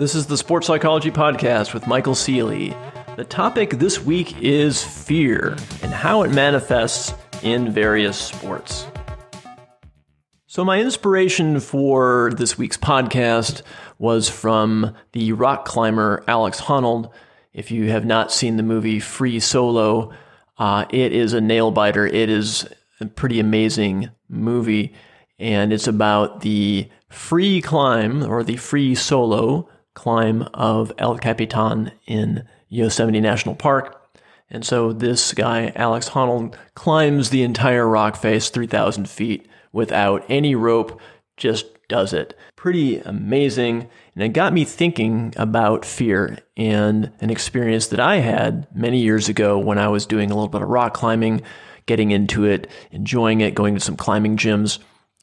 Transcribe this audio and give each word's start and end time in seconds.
This 0.00 0.14
is 0.14 0.24
the 0.24 0.38
Sports 0.38 0.66
Psychology 0.66 1.10
Podcast 1.10 1.74
with 1.74 1.86
Michael 1.86 2.14
Ceely. 2.14 2.74
The 3.16 3.24
topic 3.24 3.72
this 3.72 4.00
week 4.00 4.40
is 4.40 4.82
fear 4.82 5.58
and 5.82 5.92
how 5.92 6.22
it 6.22 6.30
manifests 6.30 7.12
in 7.42 7.70
various 7.70 8.16
sports. 8.16 8.86
So, 10.46 10.64
my 10.64 10.80
inspiration 10.80 11.60
for 11.60 12.32
this 12.34 12.56
week's 12.56 12.78
podcast 12.78 13.60
was 13.98 14.30
from 14.30 14.94
the 15.12 15.34
rock 15.34 15.66
climber 15.66 16.24
Alex 16.26 16.62
Honnold. 16.62 17.10
If 17.52 17.70
you 17.70 17.90
have 17.90 18.06
not 18.06 18.32
seen 18.32 18.56
the 18.56 18.62
movie 18.62 19.00
Free 19.00 19.38
Solo, 19.38 20.14
uh, 20.56 20.86
it 20.88 21.12
is 21.12 21.34
a 21.34 21.42
nail 21.42 21.70
biter. 21.72 22.06
It 22.06 22.30
is 22.30 22.66
a 23.02 23.04
pretty 23.04 23.38
amazing 23.38 24.08
movie, 24.30 24.94
and 25.38 25.74
it's 25.74 25.86
about 25.86 26.40
the 26.40 26.88
free 27.10 27.60
climb 27.60 28.22
or 28.22 28.42
the 28.42 28.56
free 28.56 28.94
solo 28.94 29.68
climb 29.94 30.42
of 30.54 30.92
El 30.98 31.18
Capitan 31.18 31.92
in 32.06 32.44
Yosemite 32.68 33.20
National 33.20 33.54
Park. 33.54 33.96
And 34.50 34.64
so 34.64 34.92
this 34.92 35.32
guy, 35.32 35.72
Alex 35.76 36.10
Honnold, 36.10 36.56
climbs 36.74 37.30
the 37.30 37.42
entire 37.42 37.86
rock 37.86 38.16
face, 38.16 38.50
3,000 38.50 39.08
feet, 39.08 39.48
without 39.72 40.24
any 40.28 40.54
rope, 40.54 41.00
just 41.36 41.66
does 41.88 42.12
it. 42.12 42.36
Pretty 42.56 42.98
amazing. 43.00 43.88
And 44.14 44.24
it 44.24 44.30
got 44.30 44.52
me 44.52 44.64
thinking 44.64 45.34
about 45.36 45.84
fear 45.84 46.38
and 46.56 47.12
an 47.20 47.30
experience 47.30 47.88
that 47.88 48.00
I 48.00 48.16
had 48.16 48.66
many 48.74 49.00
years 49.00 49.28
ago 49.28 49.58
when 49.58 49.78
I 49.78 49.88
was 49.88 50.06
doing 50.06 50.30
a 50.30 50.34
little 50.34 50.48
bit 50.48 50.62
of 50.62 50.68
rock 50.68 50.94
climbing, 50.94 51.42
getting 51.86 52.10
into 52.10 52.44
it, 52.44 52.68
enjoying 52.90 53.40
it, 53.40 53.54
going 53.54 53.74
to 53.74 53.80
some 53.80 53.96
climbing 53.96 54.36
gyms. 54.36 54.78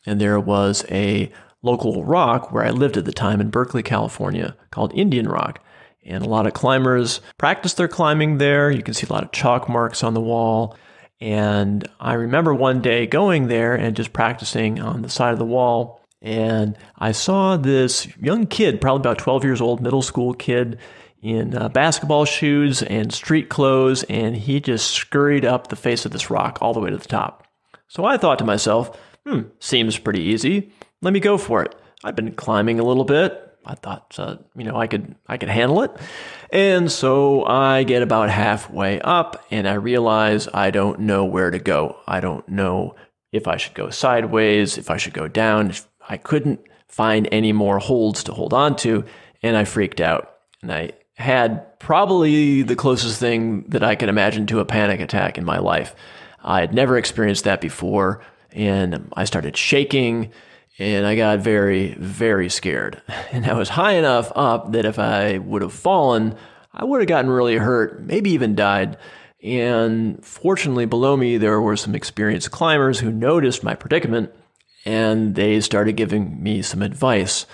And 0.06 0.22
there 0.22 0.40
was 0.40 0.86
a 0.90 1.32
local 1.68 2.04
rock 2.04 2.52
where 2.52 2.64
I 2.64 2.72
lived 2.72 2.98
at 2.98 3.06
the 3.06 3.12
time 3.12 3.42
in 3.42 3.50
Berkeley, 3.50 3.84
California, 3.84 4.56
called 4.72 4.94
Indian 4.94 5.28
Rock. 5.28 5.60
And 6.06 6.24
a 6.24 6.30
lot 6.30 6.48
of 6.48 6.54
climbers 6.54 7.20
practice 7.38 7.74
their 7.74 7.90
climbing 7.90 8.38
there. 8.38 8.72
You 8.72 8.82
can 8.82 8.94
see 8.94 9.06
a 9.08 9.14
lot 9.14 9.24
of 9.24 9.34
chalk 9.34 9.68
marks 9.68 10.04
on 10.04 10.14
the 10.14 10.22
wall. 10.22 10.78
And 11.20 11.88
I 12.00 12.14
remember 12.14 12.54
one 12.54 12.82
day 12.82 13.06
going 13.06 13.48
there 13.48 13.76
and 13.76 13.96
just 13.96 14.14
practicing 14.14 14.80
on 14.80 15.02
the 15.02 15.10
side 15.10 15.34
of 15.34 15.40
the 15.40 15.46
wall. 15.46 16.02
And 16.22 16.78
I 16.98 17.12
saw 17.12 17.58
this 17.58 18.08
young 18.18 18.48
kid, 18.48 18.80
probably 18.80 19.02
about 19.02 19.18
12 19.18 19.44
years 19.44 19.62
old, 19.62 19.82
middle 19.82 20.02
school 20.02 20.34
kid, 20.34 20.80
in 21.22 21.56
uh, 21.56 21.68
basketball 21.70 22.24
shoes 22.26 22.82
and 22.84 23.14
street 23.14 23.50
clothes. 23.50 24.04
And 24.04 24.36
he 24.38 24.62
just 24.62 24.92
scurried 24.92 25.44
up 25.44 25.68
the 25.68 25.76
face 25.76 26.06
of 26.06 26.14
this 26.14 26.30
rock 26.30 26.60
all 26.62 26.74
the 26.74 26.80
way 26.80 26.90
to 26.90 26.98
the 26.98 27.08
top. 27.08 27.46
So 27.90 28.06
I 28.06 28.18
thought 28.18 28.40
to 28.40 28.46
myself, 28.46 28.98
hmm, 29.26 29.42
seems 29.60 29.98
pretty 29.98 30.22
easy 30.22 30.72
let 31.02 31.14
me 31.14 31.20
go 31.20 31.38
for 31.38 31.64
it. 31.64 31.76
I've 32.04 32.16
been 32.16 32.34
climbing 32.34 32.80
a 32.80 32.84
little 32.84 33.06
bit. 33.06 33.44
I 33.66 33.76
thought, 33.76 34.16
uh, 34.18 34.38
you 34.56 34.64
know, 34.64 34.78
I 34.78 34.88
could 34.88 35.16
I 35.28 35.38
could 35.38 35.50
handle 35.50 35.82
it, 35.82 35.92
and 36.52 36.90
so 36.90 37.46
I 37.46 37.84
get 37.84 38.02
about 38.02 38.30
halfway 38.30 39.02
up, 39.02 39.46
and 39.52 39.68
I 39.68 39.74
realize 39.74 40.48
I 40.54 40.72
don't 40.72 41.02
know 41.02 41.26
where 41.26 41.52
to 41.52 41.60
go. 41.60 41.98
I 42.08 42.22
don't 42.22 42.48
know 42.48 42.96
if 43.34 43.46
I 43.46 43.58
should 43.58 43.74
go 43.74 43.90
sideways, 43.90 44.78
if 44.78 44.90
I 44.90 44.96
should 44.96 45.14
go 45.14 45.28
down. 45.28 45.74
I 46.08 46.16
couldn't 46.16 46.62
find 46.88 47.28
any 47.32 47.52
more 47.52 47.80
holds 47.80 48.24
to 48.24 48.34
hold 48.34 48.54
on 48.54 48.78
to, 48.78 49.04
and 49.44 49.58
I 49.58 49.66
freaked 49.66 50.00
out. 50.00 50.34
And 50.62 50.72
I 50.72 50.92
had 51.16 51.78
probably 51.80 52.62
the 52.62 52.76
closest 52.76 53.20
thing 53.20 53.64
that 53.70 53.84
I 53.84 53.96
could 53.96 54.10
imagine 54.10 54.48
to 54.48 54.62
a 54.62 54.66
panic 54.66 55.02
attack 55.02 55.38
in 55.38 55.44
my 55.44 55.60
life. 55.60 55.94
I 56.42 56.62
had 56.62 56.74
never 56.74 56.98
experienced 56.98 57.44
that 57.44 57.60
before, 57.60 58.24
and 58.52 59.10
I 59.14 59.26
started 59.26 59.58
shaking 59.58 60.32
and 60.80 61.06
I 61.06 61.16
got 61.16 61.40
very, 61.40 61.96
very 61.96 62.50
scared. 62.50 63.02
And 63.32 63.46
I 63.46 63.54
was 63.54 63.70
high 63.70 63.94
enough 63.94 64.32
up 64.36 64.72
that 64.72 64.86
if 64.86 64.98
I 64.98 65.38
would 65.38 65.62
have 65.62 65.74
fallen, 65.74 66.36
I 66.74 66.86
would 66.86 67.02
have 67.02 67.08
gotten 67.10 67.30
really 67.30 67.58
hurt, 67.58 68.02
maybe 68.02 68.32
even 68.32 68.56
died. 68.56 68.98
And 69.44 70.24
fortunately, 70.26 70.86
below 70.86 71.18
me, 71.18 71.38
there 71.38 71.62
were 71.62 71.76
some 71.76 71.94
experienced 71.94 72.52
climbers 72.52 73.00
who 73.00 73.12
noticed 73.12 73.64
my 73.64 73.76
predicament 73.76 74.32
and 74.86 75.36
they 75.36 75.60
started 75.60 75.98
giving 75.98 76.42
me 76.42 76.62
some 76.62 76.82
advice, 76.82 77.46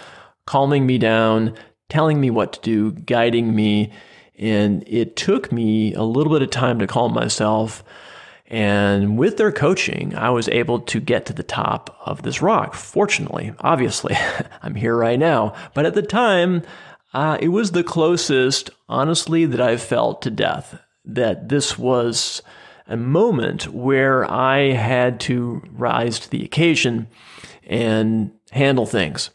calming 0.46 0.86
me 0.86 0.98
down, 1.00 1.56
telling 1.90 2.22
me 2.22 2.30
what 2.30 2.54
to 2.54 2.62
do, 2.62 2.92
guiding 2.92 3.56
me. 3.56 3.92
And 4.38 4.84
it 4.88 5.16
took 5.16 5.52
me 5.52 5.94
a 5.96 6.04
little 6.04 6.32
bit 6.32 6.44
of 6.44 6.52
time 6.52 6.80
to 6.80 6.88
calm 6.88 7.14
myself 7.14 7.84
and 8.54 9.18
with 9.18 9.38
their 9.38 9.52
coaching, 9.52 10.14
I 10.16 10.30
was 10.30 10.48
able 10.50 10.80
to 10.82 11.00
get 11.00 11.26
to 11.26 11.34
the 11.34 11.42
top 11.42 11.98
of 12.06 12.22
this 12.22 12.40
rock. 12.40 12.76
Fortunately, 12.76 13.52
obviously, 13.62 14.16
I'm 14.62 14.76
here 14.76 14.96
right 14.96 15.18
now. 15.18 15.56
But 15.74 15.88
at 15.88 15.96
the 15.96 16.04
time, 16.04 16.62
uh, 17.16 17.40
it 17.42 17.48
was 17.48 17.72
the 17.72 17.84
closest, 17.84 18.70
honestly, 18.88 19.48
that 19.48 19.60
I 19.60 19.78
felt 19.78 20.22
to 20.22 20.30
death. 20.30 20.80
That 21.04 21.50
this 21.50 21.80
was 21.80 22.44
a 22.86 22.96
moment 22.96 23.70
where 23.74 24.24
I 24.32 24.74
had 24.74 25.20
to 25.22 25.64
rise 25.72 26.20
to 26.20 26.30
the 26.30 26.46
occasion 26.46 27.08
and 27.66 28.34
handle 28.52 28.86
things. 28.86 29.32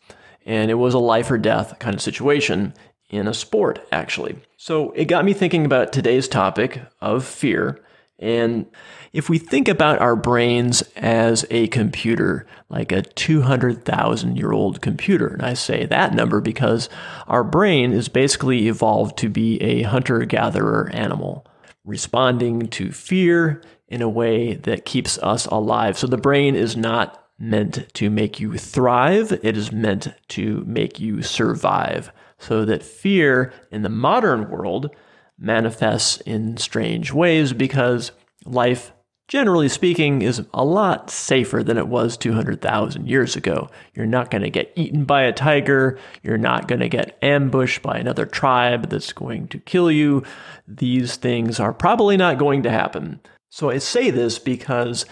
And 0.47 0.71
it 0.71 0.75
was 0.75 0.95
a 0.95 1.01
life 1.01 1.29
or 1.29 1.39
death 1.39 1.77
kind 1.81 1.97
of 1.97 2.01
situation 2.01 2.73
in 3.11 3.27
a 3.27 3.35
sport, 3.35 3.85
actually. 3.91 4.39
So 4.59 4.93
it 4.93 5.07
got 5.07 5.25
me 5.25 5.33
thinking 5.33 5.65
about 5.65 5.93
today's 5.93 6.29
topic 6.29 6.83
of 7.01 7.25
fear. 7.25 7.81
And 8.19 8.67
if 9.13 9.29
we 9.29 9.39
think 9.39 9.69
about 9.69 10.01
our 10.01 10.17
brains 10.17 10.83
as 10.97 11.47
a 11.51 11.69
computer, 11.69 12.47
like 12.69 12.91
a 12.91 13.03
200,000 13.03 14.37
year 14.37 14.53
old 14.53 14.83
computer, 14.83 15.29
and 15.29 15.43
I 15.43 15.55
say 15.55 15.87
that 15.87 16.15
number 16.15 16.41
because 16.41 16.89
our 17.27 17.45
brain 17.45 17.93
is 17.93 18.09
basically 18.09 18.67
evolved 18.69 19.17
to 19.19 19.29
be 19.29 19.61
a 19.63 19.83
hunter 19.83 20.25
gatherer 20.25 20.91
animal, 20.93 21.47
responding 21.85 22.69
to 22.69 22.91
fear 22.91 23.63
in 23.87 24.03
a 24.03 24.09
way 24.09 24.55
that 24.55 24.85
keeps 24.85 25.19
us 25.19 25.47
alive. 25.47 25.97
So 25.97 26.07
the 26.07 26.17
brain 26.17 26.55
is 26.57 26.77
not 26.77 27.25
meant 27.39 27.87
to 27.95 28.11
make 28.11 28.41
you 28.41 28.59
thrive, 28.59 29.33
it 29.45 29.57
is 29.57 29.71
meant 29.71 30.09
to 30.29 30.65
make 30.67 30.99
you 30.99 31.23
survive. 31.23 32.11
So 32.39 32.65
that 32.65 32.83
fear 32.83 33.53
in 33.71 33.83
the 33.83 33.89
modern 33.89 34.51
world 34.51 34.91
manifests 35.39 36.21
in 36.23 36.57
strange 36.57 37.13
ways 37.13 37.53
because 37.53 38.13
life 38.45 38.93
generally 39.29 39.69
speaking, 39.69 40.23
is 40.23 40.43
a 40.55 40.65
lot 40.65 41.11
safer 41.11 41.63
than 41.63 41.77
it 41.77 41.87
was 41.87 42.17
200,000 42.17 43.07
years 43.07 43.37
ago. 43.37 43.69
You're 43.95 44.07
not 44.07 44.31
going 44.31 44.43
to 44.43 44.51
get 44.51 44.73
eaten 44.75 45.05
by 45.05 45.23
a 45.23 45.33
tiger. 45.33 45.99
You're 46.23 46.39
not 46.39 46.67
going 46.67 46.81
to 46.81 46.89
get 46.89 47.19
ambushed 47.23 47.83
by 47.83 47.99
another 47.99 48.25
tribe 48.25 48.89
that's 48.89 49.13
going 49.13 49.49
to 49.49 49.59
kill 49.59 49.93
you. 49.93 50.25
These 50.67 51.17
things 51.17 51.61
are 51.61 51.75
probably 51.75 52.17
not 52.17 52.39
going 52.39 52.63
to 52.63 52.71
happen. 52.71 53.21
So 53.51 53.71
I 53.71 53.79
say 53.79 54.11
this 54.11 54.39
because 54.39 55.05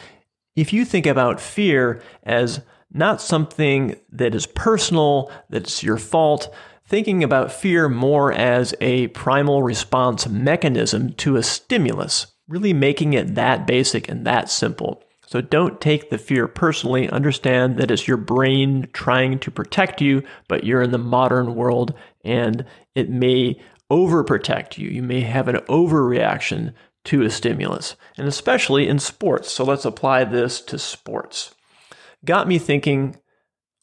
if 0.57 0.73
you 0.73 0.87
think 0.87 1.07
about 1.07 1.39
fear 1.39 2.03
as 2.23 2.63
not 2.91 3.21
something 3.21 3.97
that 4.11 4.35
is 4.35 4.47
personal, 4.47 5.31
that's 5.51 5.83
your 5.83 5.99
fault, 5.99 6.53
thinking 6.87 7.25
about 7.25 7.53
fear 7.53 7.89
more 7.89 8.33
as 8.33 8.75
a 8.81 9.09
primal 9.09 9.63
response 9.63 10.29
mechanism 10.29 11.13
to 11.15 11.37
a 11.37 11.43
stimulus 11.43 12.27
really 12.49 12.73
making 12.73 13.13
it 13.13 13.35
that 13.35 13.67
basic 13.67 14.09
and 14.09 14.27
that 14.27 14.49
simple. 14.49 15.03
So 15.27 15.41
don't 15.41 15.81
take 15.81 16.11
the 16.11 16.19
fear 16.19 16.47
personally. 16.47 17.09
Understand 17.09 17.79
that 17.79 17.91
it's 17.91 18.07
your 18.07 18.17
brain 18.17 18.89
trying 18.93 19.41
to 19.41 19.51
protect 19.51 20.01
you, 20.01 20.23
but 20.47 20.65
you're 20.65 20.83
in 20.83 20.93
the 20.93 20.99
modern 20.99 21.57
world 21.57 21.95
and 22.25 22.65
it 22.95 23.11
may 23.11 23.61
overprotect 23.91 24.79
you. 24.79 24.89
You 24.89 25.03
may 25.03 25.23
have 25.23 25.49
an 25.49 25.57
overreaction 25.69 26.73
to 27.07 27.23
a 27.23 27.31
stimulus, 27.31 27.95
and 28.17 28.27
especially 28.27 28.89
in 28.89 28.99
sports. 28.99 29.51
So 29.51 29.63
let's 29.63 29.85
apply 29.85 30.25
this 30.25 30.61
to 30.63 30.79
sports. 30.79 31.55
Got 32.25 32.49
me 32.49 32.59
thinking 32.59 33.17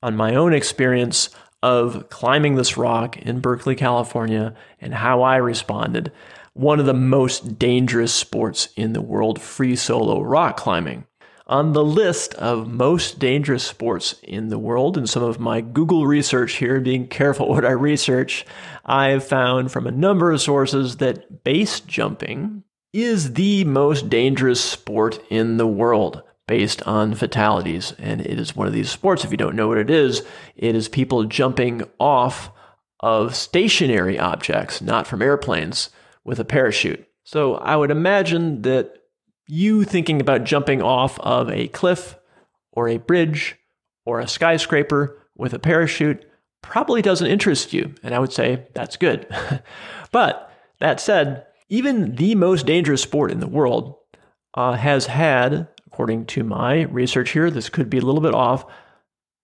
on 0.01 0.17
my 0.17 0.35
own 0.35 0.53
experience 0.53 1.29
of 1.63 2.09
climbing 2.09 2.55
this 2.55 2.75
rock 2.75 3.17
in 3.17 3.39
Berkeley, 3.39 3.73
California, 3.73 4.53
and 4.81 4.93
how 4.93 5.21
I 5.21 5.37
responded 5.37 6.11
one 6.51 6.77
of 6.77 6.85
the 6.85 6.93
most 6.93 7.57
dangerous 7.57 8.13
sports 8.13 8.67
in 8.75 8.91
the 8.91 9.01
world, 9.01 9.41
free 9.41 9.77
solo 9.77 10.21
rock 10.21 10.57
climbing. 10.57 11.05
On 11.47 11.71
the 11.71 11.83
list 11.83 12.33
of 12.35 12.67
most 12.67 13.17
dangerous 13.17 13.63
sports 13.63 14.15
in 14.23 14.49
the 14.49 14.59
world, 14.59 14.97
and 14.97 15.09
some 15.09 15.23
of 15.23 15.39
my 15.39 15.61
Google 15.61 16.05
research 16.05 16.55
here, 16.55 16.81
being 16.81 17.07
careful 17.07 17.47
what 17.49 17.65
I 17.65 17.71
research, 17.71 18.45
I've 18.85 19.23
found 19.23 19.71
from 19.71 19.87
a 19.87 19.91
number 19.91 20.33
of 20.33 20.41
sources 20.41 20.97
that 20.97 21.45
base 21.45 21.79
jumping 21.79 22.63
is 22.91 23.33
the 23.33 23.63
most 23.63 24.09
dangerous 24.09 24.61
sport 24.61 25.19
in 25.29 25.55
the 25.55 25.67
world 25.67 26.23
based 26.47 26.81
on 26.83 27.15
fatalities. 27.15 27.93
And 27.97 28.21
it 28.21 28.39
is 28.39 28.55
one 28.55 28.67
of 28.67 28.73
these 28.73 28.89
sports, 28.89 29.23
if 29.23 29.31
you 29.31 29.37
don't 29.37 29.55
know 29.55 29.67
what 29.67 29.77
it 29.77 29.89
is, 29.89 30.23
it 30.55 30.75
is 30.75 30.89
people 30.89 31.23
jumping 31.23 31.83
off 31.99 32.51
of 32.99 33.35
stationary 33.35 34.17
objects, 34.17 34.81
not 34.81 35.07
from 35.07 35.21
airplanes 35.21 35.89
with 36.23 36.39
a 36.39 36.45
parachute. 36.45 37.05
So 37.23 37.55
I 37.55 37.75
would 37.75 37.91
imagine 37.91 38.61
that 38.63 38.93
you 39.45 39.83
thinking 39.83 40.21
about 40.21 40.43
jumping 40.43 40.81
off 40.81 41.19
of 41.19 41.49
a 41.49 41.67
cliff 41.69 42.17
or 42.71 42.87
a 42.87 42.97
bridge 42.97 43.57
or 44.05 44.19
a 44.19 44.27
skyscraper 44.27 45.17
with 45.35 45.53
a 45.53 45.59
parachute 45.59 46.25
probably 46.61 47.01
doesn't 47.01 47.27
interest 47.27 47.73
you. 47.73 47.93
And 48.03 48.15
I 48.15 48.19
would 48.19 48.33
say 48.33 48.67
that's 48.73 48.97
good. 48.97 49.27
but 50.11 50.51
that 50.79 50.99
said, 50.99 51.45
even 51.69 52.15
the 52.15 52.35
most 52.35 52.65
dangerous 52.65 53.01
sport 53.01 53.31
in 53.31 53.39
the 53.39 53.47
world 53.47 53.95
uh, 54.53 54.73
has 54.73 55.07
had, 55.07 55.67
according 55.93 56.25
to 56.25 56.43
my 56.43 56.81
research 56.83 57.31
here, 57.31 57.51
this 57.51 57.69
could 57.69 57.87
be 57.87 57.99
a 57.99 58.01
little 58.01 58.19
bit 58.19 58.33
off, 58.33 58.65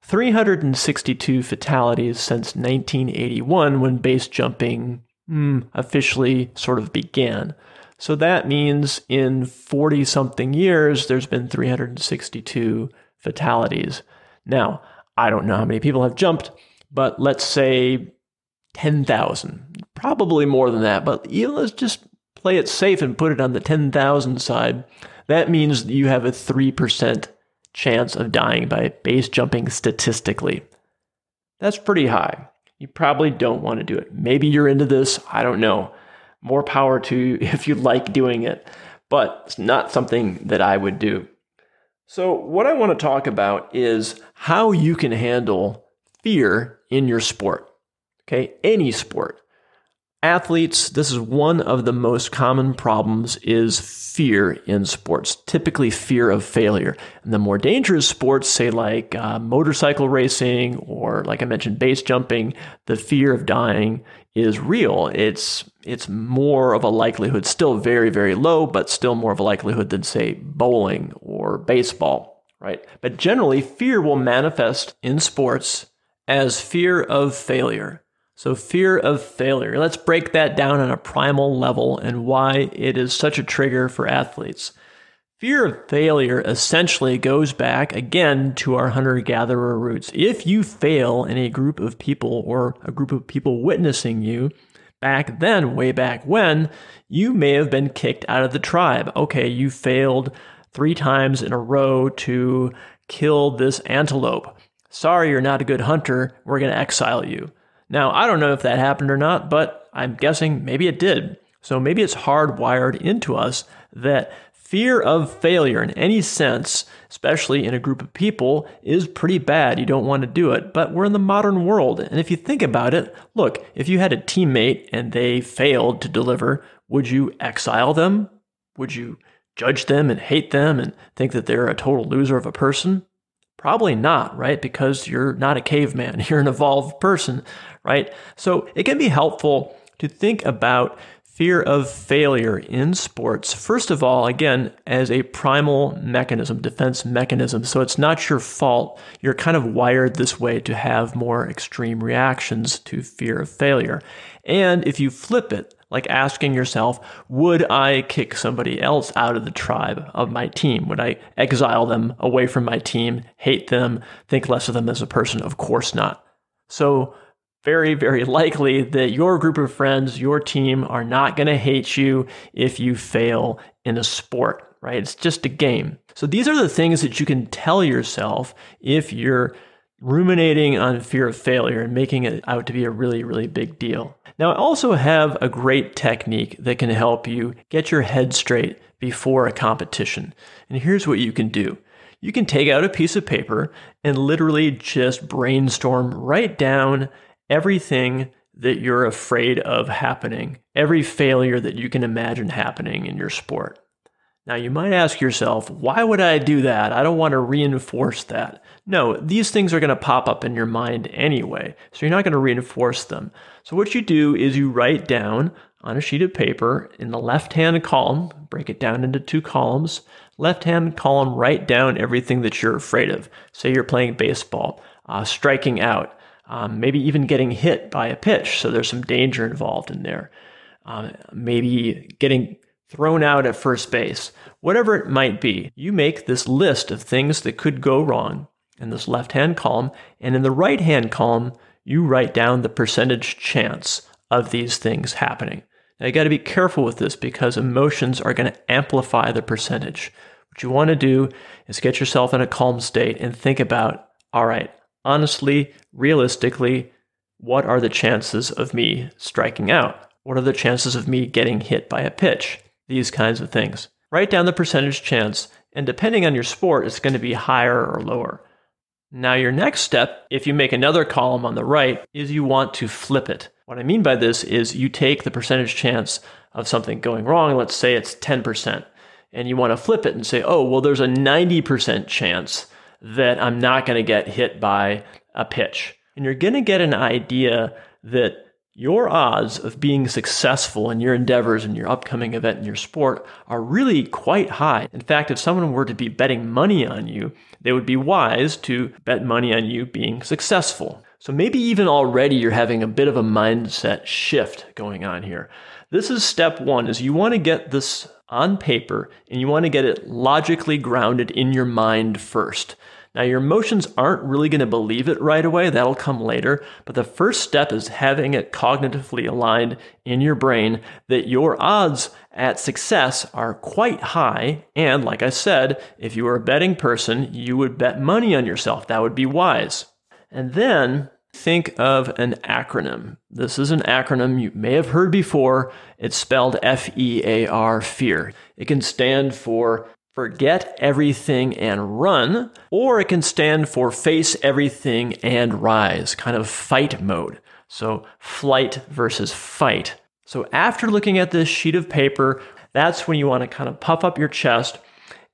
362 0.02 1.44
fatalities 1.44 2.20
since 2.20 2.56
1981 2.56 3.80
when 3.80 3.98
base 3.98 4.28
jumping 4.28 5.04
mm, 5.30 5.68
officially 5.76 6.50
sort 6.56 6.80
of 6.80 6.92
began. 6.92 7.54
So 8.00 8.16
that 8.16 8.48
means 8.48 9.02
in 9.08 9.46
40 9.46 10.04
something 10.06 10.54
years, 10.56 11.06
there's 11.06 11.28
been 11.28 11.48
362 11.48 12.90
fatalities. 13.18 14.02
Now, 14.44 14.82
I 15.16 15.30
don't 15.30 15.46
know 15.46 15.58
how 15.58 15.66
many 15.66 15.80
people 15.80 16.02
have 16.02 16.16
jumped, 16.16 16.50
but 16.92 17.20
let's 17.20 17.44
say 17.44 18.12
10,000. 18.74 19.86
Probably 19.94 20.48
more 20.48 20.72
than 20.72 20.82
that, 20.82 21.06
but 21.06 21.32
let's 21.32 21.74
just 21.74 22.06
play 22.34 22.58
it 22.58 22.68
safe 22.68 23.04
and 23.04 23.18
put 23.18 23.34
it 23.34 23.42
on 23.42 23.54
the 23.54 23.60
10,000 23.60 24.42
side. 24.42 24.84
That 25.30 25.48
means 25.48 25.86
you 25.86 26.08
have 26.08 26.26
a 26.26 26.32
3% 26.32 27.28
chance 27.72 28.16
of 28.16 28.32
dying 28.32 28.68
by 28.68 28.94
base 29.04 29.30
jumping 29.30 29.70
statistically. 29.70 30.64
That's 31.60 31.78
pretty 31.78 32.08
high. 32.08 32.48
You 32.80 32.88
probably 32.88 33.30
don't 33.30 33.62
want 33.62 33.80
to 33.80 33.84
do 33.84 33.96
it. 33.96 34.12
Maybe 34.12 34.48
you're 34.48 34.68
into 34.68 34.86
this. 34.86 35.20
I 35.32 35.44
don't 35.44 35.60
know. 35.60 35.94
More 36.42 36.64
power 36.64 37.00
to 37.02 37.16
you 37.16 37.38
if 37.42 37.68
you 37.68 37.76
like 37.76 38.12
doing 38.12 38.42
it, 38.42 38.68
but 39.08 39.44
it's 39.46 39.60
not 39.60 39.92
something 39.92 40.40
that 40.48 40.62
I 40.62 40.78
would 40.78 40.98
do. 40.98 41.28
So, 42.08 42.34
what 42.34 42.66
I 42.66 42.74
want 42.74 42.98
to 42.98 43.06
talk 43.06 43.28
about 43.28 43.76
is 43.76 44.20
how 44.34 44.72
you 44.72 44.96
can 44.96 45.12
handle 45.12 45.86
fear 46.24 46.80
in 46.90 47.08
your 47.08 47.20
sport. 47.20 47.70
Okay, 48.24 48.56
any 48.64 48.92
sport 48.92 49.42
athletes 50.22 50.90
this 50.90 51.12
is 51.12 51.20
one 51.20 51.62
of 51.62 51.86
the 51.86 51.94
most 51.94 52.32
common 52.32 52.74
problems 52.74 53.38
is 53.38 53.80
fear 53.80 54.52
in 54.52 54.84
sports 54.84 55.38
typically 55.46 55.90
fear 55.90 56.30
of 56.30 56.44
failure. 56.44 56.98
And 57.24 57.32
the 57.32 57.40
more 57.40 57.58
dangerous 57.58 58.08
sports 58.08 58.50
say 58.50 58.70
like 58.70 59.16
uh, 59.16 59.40
motorcycle 59.40 60.10
racing 60.10 60.76
or 60.78 61.24
like 61.24 61.42
i 61.42 61.46
mentioned 61.46 61.80
base 61.80 62.02
jumping 62.02 62.54
the 62.86 62.98
fear 62.98 63.34
of 63.34 63.46
dying 63.46 64.04
is 64.36 64.60
real. 64.60 65.10
It's 65.14 65.64
it's 65.86 66.10
more 66.10 66.74
of 66.74 66.84
a 66.84 66.90
likelihood 66.90 67.46
still 67.46 67.78
very 67.78 68.10
very 68.10 68.36
low 68.36 68.66
but 68.66 68.90
still 68.90 69.16
more 69.16 69.32
of 69.32 69.40
a 69.40 69.44
likelihood 69.44 69.90
than 69.90 70.04
say 70.04 70.34
bowling 70.34 71.14
or 71.22 71.58
baseball 71.58 72.44
right? 72.60 72.84
But 73.00 73.16
generally 73.16 73.62
fear 73.62 74.02
will 74.02 74.18
manifest 74.18 74.96
in 75.02 75.20
sports 75.20 75.86
as 76.28 76.60
fear 76.60 77.02
of 77.02 77.34
failure 77.34 78.04
so, 78.40 78.56
fear 78.56 78.98
of 78.98 79.22
failure. 79.22 79.78
Let's 79.78 79.98
break 79.98 80.32
that 80.32 80.56
down 80.56 80.80
on 80.80 80.90
a 80.90 80.96
primal 80.96 81.60
level 81.60 81.98
and 81.98 82.26
why 82.26 82.70
it 82.72 82.98
is 82.98 83.12
such 83.12 83.38
a 83.38 83.44
trigger 83.44 83.90
for 83.90 84.08
athletes. 84.08 84.72
Fear 85.40 85.66
of 85.66 85.90
failure 85.90 86.40
essentially 86.40 87.18
goes 87.18 87.52
back 87.52 87.94
again 87.94 88.56
to 88.56 88.76
our 88.76 88.92
hunter 88.92 89.20
gatherer 89.20 89.78
roots. 89.78 90.10
If 90.14 90.48
you 90.48 90.64
fail 90.64 91.26
in 91.26 91.38
a 91.38 91.50
group 91.50 91.82
of 91.82 92.00
people 92.00 92.42
or 92.46 92.78
a 92.82 92.94
group 92.94 93.12
of 93.12 93.28
people 93.28 93.62
witnessing 93.62 94.22
you, 94.22 94.52
back 95.02 95.42
then, 95.42 95.76
way 95.76 95.92
back 95.92 96.26
when, 96.26 96.70
you 97.10 97.34
may 97.34 97.52
have 97.56 97.70
been 97.70 97.90
kicked 97.90 98.24
out 98.30 98.46
of 98.46 98.54
the 98.54 98.58
tribe. 98.60 99.12
Okay, 99.18 99.50
you 99.50 99.70
failed 99.70 100.32
three 100.72 100.96
times 100.96 101.44
in 101.44 101.52
a 101.52 101.58
row 101.58 102.08
to 102.08 102.72
kill 103.10 103.52
this 103.52 103.82
antelope. 103.82 104.58
Sorry, 104.90 105.30
you're 105.30 105.42
not 105.42 105.60
a 105.60 105.66
good 105.66 105.82
hunter. 105.82 106.40
We're 106.46 106.60
going 106.60 106.72
to 106.72 106.78
exile 106.78 107.26
you. 107.26 107.52
Now, 107.90 108.12
I 108.12 108.28
don't 108.28 108.40
know 108.40 108.54
if 108.54 108.62
that 108.62 108.78
happened 108.78 109.12
or 109.12 109.18
not, 109.18 109.50
but 109.50 109.90
I'm 109.94 110.16
guessing 110.16 110.64
maybe 110.64 110.88
it 110.88 111.00
did. 111.00 111.38
So 111.62 111.80
maybe 111.80 112.02
it's 112.02 112.16
hardwired 112.16 113.02
into 113.02 113.36
us 113.36 113.66
that 113.94 114.32
fear 114.54 115.02
of 115.02 115.32
failure 115.32 115.82
in 115.82 115.90
any 115.92 116.22
sense, 116.22 116.86
especially 117.10 117.66
in 117.66 117.74
a 117.74 117.80
group 117.80 118.04
of 118.04 118.14
people, 118.14 118.68
is 118.84 119.08
pretty 119.08 119.40
bad. 119.40 119.80
You 119.80 119.86
don't 119.86 120.06
want 120.06 120.22
to 120.22 120.28
do 120.28 120.52
it. 120.52 120.74
But 120.74 120.94
we're 120.94 121.06
in 121.06 121.14
the 121.14 121.20
modern 121.20 121.66
world. 121.66 122.00
And 122.00 122.20
if 122.20 122.30
you 122.30 122.38
think 122.38 122.62
about 122.62 122.94
it, 122.94 123.14
look, 123.34 123.66
if 123.74 123.90
you 123.90 123.98
had 123.98 124.14
a 124.14 124.18
teammate 124.18 124.88
and 124.94 125.12
they 125.12 125.42
failed 125.42 126.02
to 126.04 126.08
deliver, 126.08 126.64
would 126.88 127.10
you 127.10 127.34
exile 127.40 127.96
them? 127.96 128.30
Would 128.78 128.94
you 128.94 129.18
judge 129.56 129.88
them 129.88 130.12
and 130.12 130.20
hate 130.20 130.52
them 130.52 130.80
and 130.80 130.94
think 131.16 131.32
that 131.32 131.48
they're 131.48 131.68
a 131.68 131.74
total 131.74 132.06
loser 132.06 132.38
of 132.38 132.46
a 132.46 132.52
person? 132.52 133.06
Probably 133.60 133.94
not, 133.94 134.38
right? 134.38 134.62
Because 134.62 135.06
you're 135.06 135.34
not 135.34 135.58
a 135.58 135.62
caveman, 135.62 136.24
you're 136.30 136.40
an 136.40 136.48
evolved 136.48 137.02
person, 137.02 137.44
right? 137.84 138.12
So 138.38 138.70
it 138.74 138.84
can 138.84 138.98
be 138.98 139.10
helpful 139.10 139.76
to 139.98 140.08
think 140.08 140.46
about 140.46 140.98
fear 141.26 141.62
of 141.62 141.90
failure 141.90 142.58
in 142.58 142.94
sports. 142.94 143.54
First 143.54 143.92
of 143.92 144.02
all, 144.02 144.28
again, 144.28 144.72
as 144.88 145.12
a 145.12 145.24
primal 145.24 145.98
mechanism, 146.02 146.62
defense 146.62 147.04
mechanism. 147.04 147.66
So 147.66 147.82
it's 147.82 147.98
not 147.98 148.30
your 148.30 148.40
fault. 148.40 148.98
You're 149.20 149.34
kind 149.34 149.58
of 149.58 149.66
wired 149.66 150.16
this 150.16 150.40
way 150.40 150.62
to 150.62 150.74
have 150.74 151.14
more 151.14 151.50
extreme 151.50 152.02
reactions 152.02 152.80
to 152.80 153.02
fear 153.02 153.40
of 153.40 153.50
failure. 153.50 154.02
And 154.46 154.88
if 154.88 155.02
you 155.02 155.10
flip 155.10 155.52
it, 155.52 155.76
like 155.92 156.08
asking 156.10 156.54
yourself, 156.54 157.00
would 157.30 157.70
I 157.72 158.04
kick 158.04 158.36
somebody 158.36 158.82
else 158.82 159.12
out 159.16 159.36
of 159.36 159.46
the 159.46 159.52
tribe 159.52 160.10
of 160.14 160.32
my 160.32 160.48
team? 160.48 160.88
Would 160.88 161.00
I 161.00 161.18
exile 161.38 161.86
them 161.86 162.14
away 162.20 162.48
from 162.48 162.66
my 162.66 162.80
team, 162.80 163.24
hate 163.38 163.68
them, 163.68 164.02
think 164.28 164.50
less 164.50 164.68
of 164.68 164.76
them 164.76 164.90
as 164.90 165.02
a 165.02 165.08
person? 165.08 165.42
Of 165.42 165.58
course 165.58 165.96
not. 165.96 166.24
So, 166.70 167.16
very, 167.66 167.94
very 167.94 168.24
likely 168.24 168.84
that 168.84 169.12
your 169.12 169.38
group 169.38 169.58
of 169.58 169.74
friends, 169.74 170.22
your 170.22 170.40
team, 170.40 170.86
are 170.86 171.04
not 171.04 171.36
going 171.36 171.48
to 171.48 171.58
hate 171.58 171.98
you 171.98 172.26
if 172.54 172.80
you 172.80 172.96
fail 172.96 173.60
in 173.84 173.98
a 173.98 174.04
sport, 174.04 174.78
right? 174.82 174.98
It's 174.98 175.16
just 175.16 175.46
a 175.46 175.50
game. 175.50 175.98
So, 176.14 176.26
these 176.28 176.48
are 176.48 176.56
the 176.56 176.70
things 176.70 177.02
that 177.02 177.20
you 177.20 177.26
can 177.26 177.48
tell 177.48 177.84
yourself 177.84 178.54
if 178.80 179.12
you're 179.12 179.56
ruminating 180.02 180.78
on 180.78 181.00
fear 181.02 181.28
of 181.28 181.36
failure 181.36 181.82
and 181.82 181.94
making 181.94 182.24
it 182.24 182.44
out 182.48 182.66
to 182.68 182.74
be 182.74 182.86
a 182.86 182.90
really, 182.90 183.24
really 183.24 183.48
big 183.48 183.78
deal. 183.80 184.18
Now, 184.38 184.52
I 184.52 184.56
also 184.56 184.94
have 184.94 185.38
a 185.42 185.50
great 185.50 185.96
technique 185.96 186.56
that 186.60 186.80
can 186.80 186.90
help 186.90 187.28
you 187.28 187.56
get 187.70 187.92
your 187.92 188.04
head 188.04 188.34
straight 188.34 188.80
before 189.00 189.48
a 189.48 189.52
competition. 189.52 190.34
And 190.70 190.82
here's 190.82 191.08
what 191.08 191.20
you 191.20 191.32
can 191.32 191.50
do 191.50 191.78
you 192.22 192.32
can 192.32 192.46
take 192.46 192.68
out 192.68 192.84
a 192.84 192.90
piece 192.90 193.16
of 193.16 193.26
paper 193.26 193.72
and 194.04 194.18
literally 194.18 194.72
just 194.72 195.28
brainstorm, 195.28 196.14
write 196.14 196.58
down 196.58 197.10
everything 197.50 198.32
that 198.56 198.80
you're 198.80 199.06
afraid 199.06 199.60
of 199.60 199.88
happening, 199.88 200.58
every 200.76 201.02
failure 201.02 201.60
that 201.60 201.76
you 201.76 201.90
can 201.90 202.04
imagine 202.04 202.50
happening 202.50 203.06
in 203.06 203.18
your 203.18 203.30
sport. 203.30 203.80
Now, 204.50 204.56
you 204.56 204.72
might 204.72 204.94
ask 204.94 205.22
yourself, 205.22 205.70
why 205.70 206.04
would 206.04 206.20
I 206.20 206.40
do 206.40 206.64
that? 206.64 206.92
I 206.92 207.04
don't 207.04 207.20
want 207.20 207.34
to 207.34 207.38
reinforce 207.38 208.24
that. 208.24 208.64
No, 208.88 209.16
these 209.16 209.52
things 209.52 209.76
are 209.76 209.80
going 209.80 209.92
to 209.92 209.96
pop 209.96 210.28
up 210.28 210.44
in 210.44 210.56
your 210.56 210.66
mind 210.66 211.08
anyway, 211.14 211.76
so 211.92 212.04
you're 212.04 212.10
not 212.10 212.24
going 212.24 212.32
to 212.32 212.40
reinforce 212.40 213.04
them. 213.04 213.30
So, 213.62 213.76
what 213.76 213.94
you 213.94 214.02
do 214.02 214.36
is 214.36 214.58
you 214.58 214.72
write 214.72 215.08
down 215.08 215.52
on 215.84 215.98
a 215.98 216.02
sheet 216.02 216.24
of 216.24 216.34
paper 216.34 216.90
in 216.98 217.12
the 217.12 217.20
left 217.20 217.54
hand 217.54 217.84
column, 217.84 218.32
break 218.50 218.72
it 218.72 218.80
down 218.80 219.04
into 219.04 219.20
two 219.20 219.40
columns. 219.40 220.02
Left 220.40 220.64
hand 220.64 220.98
column, 220.98 221.36
write 221.36 221.68
down 221.68 222.00
everything 222.00 222.42
that 222.42 222.60
you're 222.64 222.76
afraid 222.76 223.12
of. 223.12 223.30
Say 223.52 223.72
you're 223.72 223.84
playing 223.84 224.16
baseball, 224.16 224.82
uh, 225.06 225.26
striking 225.26 225.80
out, 225.80 226.18
um, 226.48 226.80
maybe 226.80 227.00
even 227.00 227.28
getting 227.28 227.52
hit 227.52 227.92
by 227.92 228.08
a 228.08 228.16
pitch, 228.16 228.58
so 228.58 228.72
there's 228.72 228.90
some 228.90 229.04
danger 229.04 229.46
involved 229.46 229.92
in 229.92 230.02
there. 230.02 230.32
Uh, 230.88 231.12
maybe 231.32 232.10
getting 232.18 232.58
thrown 232.90 233.24
out 233.24 233.46
at 233.46 233.56
first 233.56 233.92
base, 233.92 234.32
whatever 234.62 234.96
it 234.96 235.08
might 235.08 235.40
be. 235.40 235.72
You 235.76 235.94
make 235.94 236.26
this 236.26 236.48
list 236.48 236.92
of 236.92 237.02
things 237.02 237.42
that 237.42 237.58
could 237.58 237.82
go 237.82 238.02
wrong 238.02 238.48
in 238.80 238.90
this 238.90 239.08
left 239.08 239.34
hand 239.34 239.56
column, 239.56 239.92
and 240.20 240.36
in 240.36 240.42
the 240.42 240.52
right 240.52 240.82
hand 240.82 241.12
column, 241.12 241.54
you 241.84 242.04
write 242.04 242.34
down 242.34 242.62
the 242.62 242.70
percentage 242.70 243.38
chance 243.38 244.08
of 244.32 244.52
these 244.52 244.78
things 244.78 245.14
happening. 245.14 245.64
Now, 246.00 246.08
you 246.08 246.12
got 246.12 246.24
to 246.24 246.30
be 246.30 246.40
careful 246.40 246.84
with 246.84 246.98
this 246.98 247.16
because 247.16 247.58
emotions 247.58 248.22
are 248.22 248.34
going 248.34 248.52
to 248.52 248.72
amplify 248.72 249.32
the 249.32 249.42
percentage. 249.42 250.14
What 250.50 250.64
you 250.64 250.70
want 250.70 250.90
to 250.90 250.96
do 250.96 251.30
is 251.68 251.80
get 251.80 252.00
yourself 252.00 252.34
in 252.34 252.42
a 252.42 252.48
calm 252.48 252.80
state 252.80 253.20
and 253.20 253.36
think 253.36 253.60
about 253.60 254.06
all 254.32 254.46
right, 254.46 254.72
honestly, 255.04 255.74
realistically, 255.92 256.92
what 257.40 257.66
are 257.66 257.82
the 257.82 257.90
chances 257.90 258.52
of 258.52 258.74
me 258.74 259.10
striking 259.18 259.72
out? 259.72 260.12
What 260.24 260.38
are 260.38 260.42
the 260.42 260.54
chances 260.54 260.96
of 260.96 261.08
me 261.08 261.26
getting 261.26 261.62
hit 261.62 261.90
by 261.90 262.02
a 262.02 262.12
pitch? 262.12 262.60
These 262.90 263.10
kinds 263.10 263.40
of 263.40 263.50
things. 263.50 263.88
Write 264.12 264.30
down 264.30 264.46
the 264.46 264.52
percentage 264.52 265.02
chance, 265.04 265.48
and 265.72 265.86
depending 265.86 266.26
on 266.26 266.34
your 266.34 266.44
sport, 266.44 266.86
it's 266.86 267.00
going 267.00 267.14
to 267.14 267.20
be 267.20 267.34
higher 267.34 267.86
or 267.86 268.02
lower. 268.02 268.44
Now, 269.12 269.36
your 269.36 269.52
next 269.52 269.82
step, 269.82 270.28
if 270.30 270.46
you 270.46 270.54
make 270.54 270.74
another 270.74 271.06
column 271.06 271.46
on 271.46 271.56
the 271.56 271.64
right, 271.64 272.04
is 272.14 272.32
you 272.32 272.44
want 272.44 272.74
to 272.76 272.88
flip 272.88 273.30
it. 273.30 273.50
What 273.66 273.80
I 273.80 273.84
mean 273.84 274.04
by 274.04 274.16
this 274.16 274.44
is 274.44 274.76
you 274.76 274.90
take 274.90 275.24
the 275.24 275.32
percentage 275.32 275.76
chance 275.76 276.20
of 276.54 276.68
something 276.68 277.00
going 277.00 277.26
wrong, 277.26 277.56
let's 277.56 277.76
say 277.76 277.94
it's 277.96 278.16
10%, 278.16 278.84
and 279.32 279.48
you 279.48 279.56
want 279.56 279.72
to 279.72 279.78
flip 279.78 280.06
it 280.06 280.16
and 280.16 280.26
say, 280.26 280.42
oh, 280.42 280.64
well, 280.64 280.82
there's 280.82 281.00
a 281.00 281.08
90% 281.08 282.08
chance 282.08 282.66
that 283.02 283.42
I'm 283.42 283.60
not 283.60 283.86
going 283.86 283.98
to 283.98 284.04
get 284.04 284.28
hit 284.28 284.60
by 284.60 285.04
a 285.34 285.46
pitch. 285.46 285.96
and 286.16 286.26
you're 286.26 286.34
going 286.34 286.56
to 286.56 286.62
get 286.62 286.82
an 286.82 286.94
idea 286.94 287.74
that 288.04 288.34
your 288.80 289.10
odds 289.10 289.60
of 289.60 289.78
being 289.78 290.08
successful 290.08 290.90
in 290.90 291.02
your 291.02 291.14
endeavors 291.14 291.66
in 291.66 291.76
your 291.76 291.90
upcoming 291.90 292.34
event 292.34 292.60
in 292.60 292.64
your 292.64 292.78
sport 292.78 293.26
are 293.48 293.62
really 293.62 294.06
quite 294.06 294.50
high. 294.50 294.88
In 294.94 295.02
fact, 295.02 295.30
if 295.30 295.38
someone 295.38 295.74
were 295.74 295.84
to 295.84 295.94
be 295.94 296.08
betting 296.08 296.50
money 296.50 296.88
on 296.88 297.06
you, 297.06 297.34
they 297.60 297.74
would 297.74 297.86
be 297.86 297.98
wise 297.98 298.56
to 298.56 298.94
bet 299.04 299.26
money 299.26 299.54
on 299.54 299.66
you 299.66 299.86
being 299.86 300.22
successful. 300.22 301.04
So 301.20 301.34
maybe 301.34 301.60
even 301.60 301.90
already 301.90 302.38
you're 302.38 302.52
having 302.52 302.82
a 302.82 302.88
bit 302.88 303.10
of 303.10 303.18
a 303.18 303.22
mindset 303.22 304.06
shift 304.06 304.68
going 304.76 305.04
on 305.04 305.24
here. 305.24 305.50
This 305.90 306.10
is 306.10 306.24
step 306.24 306.62
1 306.62 306.88
is 306.88 307.02
you 307.02 307.12
want 307.12 307.34
to 307.34 307.38
get 307.38 307.72
this 307.72 308.08
on 308.30 308.56
paper 308.56 309.10
and 309.30 309.42
you 309.42 309.50
want 309.50 309.66
to 309.66 309.70
get 309.70 309.84
it 309.84 310.08
logically 310.08 310.78
grounded 310.78 311.32
in 311.32 311.52
your 311.52 311.66
mind 311.66 312.22
first. 312.22 312.78
Now, 313.16 313.24
your 313.24 313.40
emotions 313.40 313.88
aren't 313.98 314.24
really 314.24 314.50
going 314.50 314.60
to 314.60 314.68
believe 314.68 315.10
it 315.10 315.20
right 315.20 315.44
away, 315.44 315.70
that'll 315.70 315.96
come 315.96 316.22
later. 316.22 316.64
But 316.86 316.96
the 316.96 317.04
first 317.04 317.42
step 317.42 317.74
is 317.74 317.88
having 317.88 318.36
it 318.36 318.52
cognitively 318.52 319.28
aligned 319.28 319.78
in 320.06 320.22
your 320.22 320.36
brain 320.36 320.82
that 321.08 321.28
your 321.28 321.60
odds 321.62 322.12
at 322.32 322.60
success 322.60 323.26
are 323.34 323.56
quite 323.56 324.02
high. 324.02 324.66
And 324.76 325.04
like 325.04 325.24
I 325.24 325.32
said, 325.32 325.82
if 325.98 326.16
you 326.16 326.24
were 326.24 326.36
a 326.36 326.40
betting 326.40 326.76
person, 326.76 327.34
you 327.34 327.58
would 327.58 327.78
bet 327.78 328.00
money 328.00 328.36
on 328.36 328.46
yourself. 328.46 328.88
That 328.88 329.02
would 329.02 329.16
be 329.16 329.26
wise. 329.26 329.86
And 330.30 330.54
then 330.54 331.10
think 331.34 331.74
of 331.80 332.10
an 332.20 332.34
acronym. 332.44 333.18
This 333.30 333.58
is 333.58 333.72
an 333.72 333.82
acronym 333.82 334.42
you 334.42 334.52
may 334.54 334.74
have 334.74 334.90
heard 334.90 335.12
before. 335.12 335.72
It's 335.98 336.16
spelled 336.16 336.58
F 336.62 336.96
E 336.98 337.24
A 337.26 337.48
R, 337.48 337.82
fear. 337.82 338.34
It 338.56 338.66
can 338.66 338.82
stand 338.82 339.34
for 339.34 339.88
forget 340.14 340.76
everything 340.80 341.58
and 341.58 342.00
run, 342.00 342.52
or 342.72 343.00
it 343.00 343.08
can 343.08 343.22
stand 343.22 343.70
for 343.70 343.92
face 343.92 344.36
everything 344.44 345.14
and 345.24 345.62
rise, 345.62 346.16
kind 346.16 346.36
of 346.36 346.48
fight 346.48 347.02
mode. 347.02 347.42
So, 347.68 348.04
flight 348.20 348.82
versus 348.90 349.32
fight. 349.32 350.00
So, 350.26 350.48
after 350.52 350.88
looking 350.88 351.18
at 351.20 351.32
this 351.32 351.48
sheet 351.48 351.76
of 351.76 351.90
paper, 351.90 352.42
that's 352.74 353.08
when 353.08 353.18
you 353.18 353.28
want 353.28 353.42
to 353.42 353.48
kind 353.48 353.70
of 353.70 353.80
puff 353.80 354.04
up 354.04 354.18
your 354.18 354.28
chest 354.28 354.80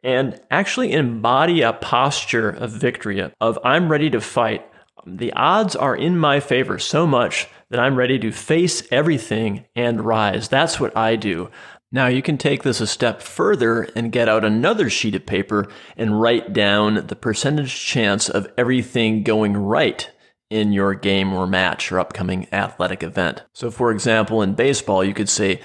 and 0.04 0.40
actually 0.52 0.92
embody 0.92 1.62
a 1.62 1.74
posture 1.74 2.50
of 2.50 2.72
victory, 2.72 3.28
of 3.42 3.60
I'm 3.64 3.90
ready 3.90 4.10
to 4.12 4.22
fight. 4.22 4.70
The 5.06 5.34
odds 5.34 5.76
are 5.76 5.96
in 5.96 6.18
my 6.18 6.40
favor 6.40 6.78
so 6.78 7.08
much 7.08 7.48
that 7.70 7.80
I'm 7.80 7.96
ready 7.96 8.20
to 8.20 8.32
face 8.32 8.84
everything 8.92 9.66
and 9.76 10.06
rise. 10.06 10.48
That's 10.48 10.80
what 10.80 10.96
I 10.96 11.16
do. 11.16 11.50
Now 11.92 12.08
you 12.08 12.22
can 12.22 12.38
take 12.38 12.64
this 12.64 12.82
a 12.82 12.88
step 12.88 13.22
further 13.22 13.84
and 13.96 14.12
get 14.12 14.28
out 14.28 14.44
another 14.44 14.90
sheet 14.90 15.16
of 15.16 15.26
paper 15.26 15.68
and 15.96 16.20
write 16.20 16.52
down 16.52 17.08
the 17.08 17.16
percentage 17.16 17.86
chance 17.86 18.28
of 18.28 18.48
everything 18.58 19.24
going 19.24 19.56
right 19.56 20.10
in 20.50 20.74
your 20.74 20.94
game 20.94 21.34
or 21.34 21.48
match 21.48 21.92
or 21.92 22.00
upcoming 22.00 22.48
athletic 22.52 23.04
event. 23.04 23.44
So 23.54 23.72
for 23.72 23.92
example, 23.92 24.42
in 24.42 24.56
baseball, 24.56 25.04
you 25.04 25.14
could 25.14 25.30
say, 25.30 25.62